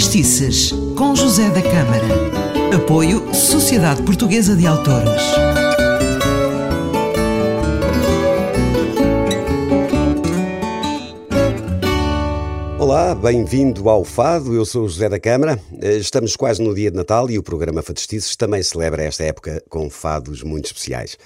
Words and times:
Fadistices, 0.00 0.72
com 0.96 1.14
José 1.14 1.50
da 1.50 1.60
Câmara. 1.60 2.74
Apoio 2.74 3.34
Sociedade 3.34 4.02
Portuguesa 4.02 4.56
de 4.56 4.66
Autores. 4.66 5.22
Olá, 12.78 13.14
bem-vindo 13.14 13.90
ao 13.90 14.02
Fado. 14.02 14.54
Eu 14.54 14.64
sou 14.64 14.86
o 14.86 14.88
José 14.88 15.06
da 15.06 15.20
Câmara. 15.20 15.60
Eh, 15.82 15.98
estamos 15.98 16.34
quase 16.34 16.62
no 16.62 16.74
dia 16.74 16.90
de 16.90 16.96
Natal 16.96 17.30
e 17.30 17.36
o 17.36 17.42
programa 17.42 17.82
Fadistices 17.82 18.34
também 18.34 18.62
celebra 18.62 19.02
esta 19.02 19.24
época 19.24 19.62
com 19.68 19.90
fados 19.90 20.42
muito 20.42 20.64
especiais. 20.64 21.18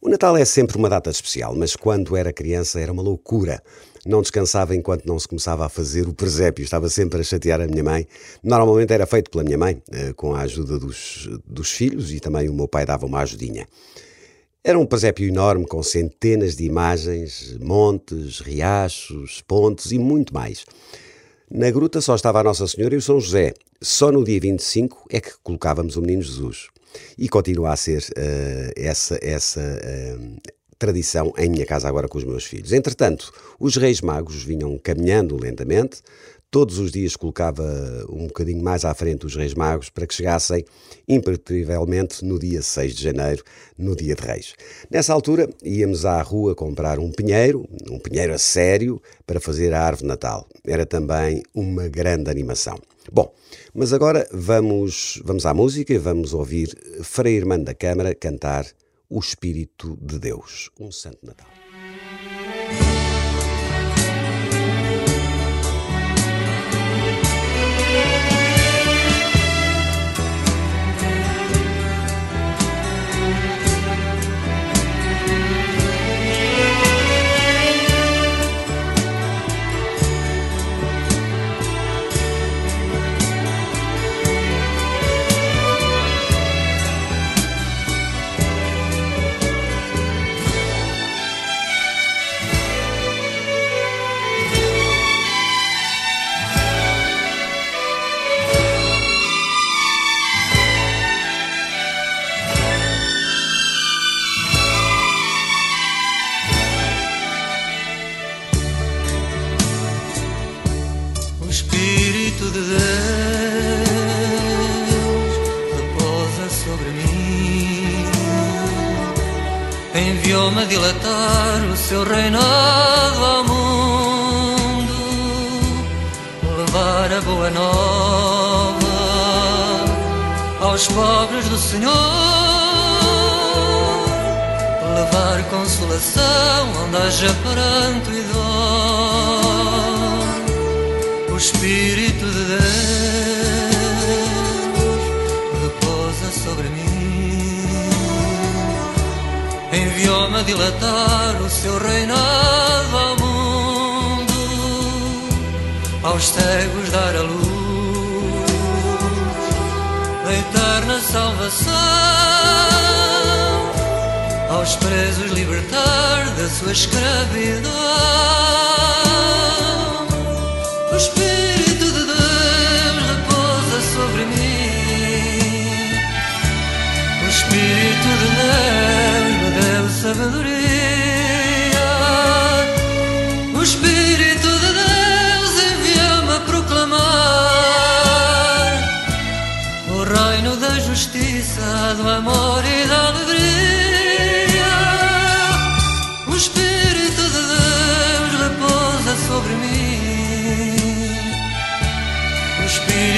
O 0.00 0.08
Natal 0.08 0.36
é 0.36 0.44
sempre 0.44 0.76
uma 0.76 0.88
data 0.88 1.10
especial, 1.10 1.54
mas 1.54 1.74
quando 1.74 2.16
era 2.16 2.32
criança 2.32 2.78
era 2.80 2.92
uma 2.92 3.02
loucura 3.02 3.62
não 4.08 4.22
descansava 4.22 4.74
enquanto 4.74 5.04
não 5.04 5.18
se 5.18 5.28
começava 5.28 5.66
a 5.66 5.68
fazer 5.68 6.08
o 6.08 6.14
presépio. 6.14 6.62
Estava 6.62 6.88
sempre 6.88 7.20
a 7.20 7.22
chatear 7.22 7.60
a 7.60 7.66
minha 7.66 7.84
mãe. 7.84 8.06
Normalmente 8.42 8.92
era 8.92 9.06
feito 9.06 9.30
pela 9.30 9.44
minha 9.44 9.58
mãe, 9.58 9.82
eh, 9.92 10.12
com 10.14 10.34
a 10.34 10.40
ajuda 10.40 10.78
dos, 10.78 11.28
dos 11.44 11.70
filhos 11.70 12.10
e 12.12 12.18
também 12.18 12.48
o 12.48 12.54
meu 12.54 12.66
pai 12.66 12.86
dava 12.86 13.04
uma 13.04 13.20
ajudinha. 13.20 13.66
Era 14.64 14.78
um 14.78 14.86
presépio 14.86 15.28
enorme 15.28 15.66
com 15.66 15.82
centenas 15.82 16.56
de 16.56 16.64
imagens, 16.64 17.56
montes, 17.60 18.40
riachos, 18.40 19.42
pontes 19.46 19.92
e 19.92 19.98
muito 19.98 20.32
mais. 20.32 20.64
Na 21.50 21.70
gruta 21.70 22.00
só 22.00 22.14
estava 22.14 22.40
a 22.40 22.44
Nossa 22.44 22.66
Senhora 22.66 22.94
e 22.94 22.98
o 22.98 23.02
São 23.02 23.20
José. 23.20 23.54
Só 23.80 24.10
no 24.10 24.24
dia 24.24 24.40
25 24.40 25.06
é 25.10 25.20
que 25.20 25.32
colocávamos 25.42 25.96
o 25.96 26.00
Menino 26.00 26.22
Jesus. 26.22 26.68
E 27.16 27.28
continua 27.28 27.72
a 27.72 27.76
ser 27.76 28.02
uh, 28.02 28.72
essa, 28.76 29.18
essa 29.22 29.60
uh, 29.60 30.36
tradição 30.78 31.32
em 31.36 31.50
minha 31.50 31.66
casa 31.66 31.88
agora 31.88 32.08
com 32.08 32.18
os 32.18 32.24
meus 32.24 32.44
filhos. 32.44 32.72
Entretanto, 32.72 33.32
os 33.58 33.76
Reis 33.76 34.00
Magos 34.00 34.42
vinham 34.42 34.78
caminhando 34.78 35.36
lentamente, 35.36 36.00
todos 36.50 36.78
os 36.78 36.90
dias 36.90 37.16
colocava 37.16 37.62
um 38.08 38.26
bocadinho 38.26 38.62
mais 38.62 38.84
à 38.84 38.94
frente 38.94 39.26
os 39.26 39.36
Reis 39.36 39.54
Magos 39.54 39.90
para 39.90 40.06
que 40.06 40.14
chegassem 40.14 40.64
impertrivelmente 41.06 42.24
no 42.24 42.38
dia 42.38 42.62
6 42.62 42.94
de 42.94 43.02
janeiro, 43.02 43.42
no 43.76 43.94
dia 43.94 44.14
de 44.14 44.22
Reis. 44.22 44.54
Nessa 44.90 45.12
altura 45.12 45.48
íamos 45.62 46.04
à 46.04 46.20
rua 46.22 46.54
comprar 46.54 46.98
um 46.98 47.10
pinheiro, 47.10 47.68
um 47.90 47.98
pinheiro 47.98 48.32
a 48.32 48.38
sério, 48.38 49.00
para 49.26 49.40
fazer 49.40 49.74
a 49.74 49.82
árvore 49.82 50.08
Natal. 50.08 50.48
Era 50.66 50.86
também 50.86 51.42
uma 51.54 51.88
grande 51.88 52.30
animação. 52.30 52.78
Bom, 53.12 53.32
mas 53.74 53.92
agora 53.92 54.28
vamos, 54.32 55.20
vamos 55.24 55.46
à 55.46 55.54
música 55.54 55.92
e 55.92 55.98
vamos 55.98 56.34
ouvir 56.34 56.76
Frei 57.02 57.36
Irmã 57.36 57.58
da 57.58 57.74
Câmara 57.74 58.14
cantar 58.14 58.66
o 59.08 59.18
Espírito 59.18 59.96
de 60.00 60.18
Deus. 60.18 60.70
Um 60.78 60.92
Santo 60.92 61.18
Natal. 61.22 61.57
Enviou-me 119.98 120.62
a 120.62 120.64
dilatar 120.64 121.60
o 121.72 121.76
seu 121.76 122.04
reinado 122.04 123.24
ao 123.24 123.44
mundo, 123.44 124.92
levar 126.56 127.12
a 127.12 127.20
boa 127.20 127.50
nova 127.50 128.86
aos 130.60 130.86
pobres 130.88 131.48
do 131.48 131.58
Senhor, 131.58 131.92
levar 134.94 135.42
consolação 135.50 136.72
onde 136.84 136.96
haja 136.96 137.34
pranto 137.42 138.12
e 138.12 138.22
dor. 138.32 138.48
O 141.32 141.36
Espírito 141.36 142.24
de 142.24 142.44
Deus 142.44 143.67
a 150.38 150.42
dilatar 150.42 151.42
o 151.42 151.50
seu 151.50 151.78
reinado 151.78 152.96
ao 152.96 153.16
mundo, 153.16 154.32
aos 156.04 156.28
cegos 156.28 156.90
dar 156.90 157.16
a 157.16 157.22
luz 157.22 158.50
da 160.24 160.32
eterna 160.32 161.00
salvação, 161.00 161.72
aos 164.50 164.76
presos 164.76 165.32
libertar 165.32 166.30
da 166.36 166.48
sua 166.48 166.72
escravidão. 166.72 167.72
O 170.92 170.96
O 202.78 203.17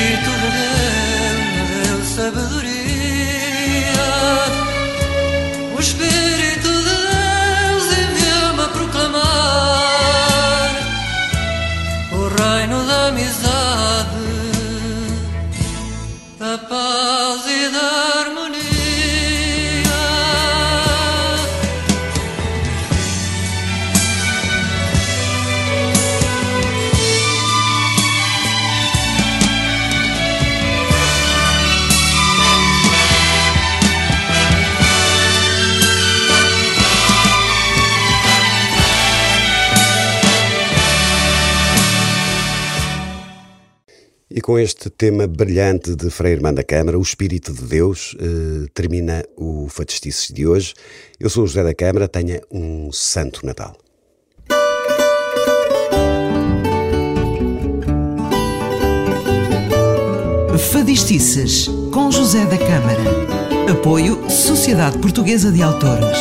com 44.51 44.59
este 44.59 44.91
tema 44.91 45.29
brilhante 45.29 45.95
de 45.95 46.11
Frei 46.11 46.33
Irmã 46.33 46.53
da 46.53 46.65
Câmara, 46.65 46.99
o 46.99 47.03
Espírito 47.03 47.53
de 47.53 47.63
Deus, 47.67 48.17
eh, 48.19 48.67
termina 48.75 49.25
o 49.37 49.69
Fatistices 49.69 50.27
de 50.35 50.45
hoje. 50.45 50.75
Eu 51.21 51.31
sou 51.31 51.45
o 51.45 51.47
José 51.47 51.63
da 51.63 51.73
Câmara, 51.73 52.09
tenha 52.09 52.41
um 52.51 52.91
Santo 52.91 53.47
Natal. 53.47 53.77
Fadistices, 60.73 61.69
com 61.93 62.11
José 62.11 62.45
da 62.47 62.59
Câmara. 62.59 63.71
Apoio 63.71 64.29
Sociedade 64.29 64.99
Portuguesa 64.99 65.53
de 65.53 65.63
Autores. 65.63 66.19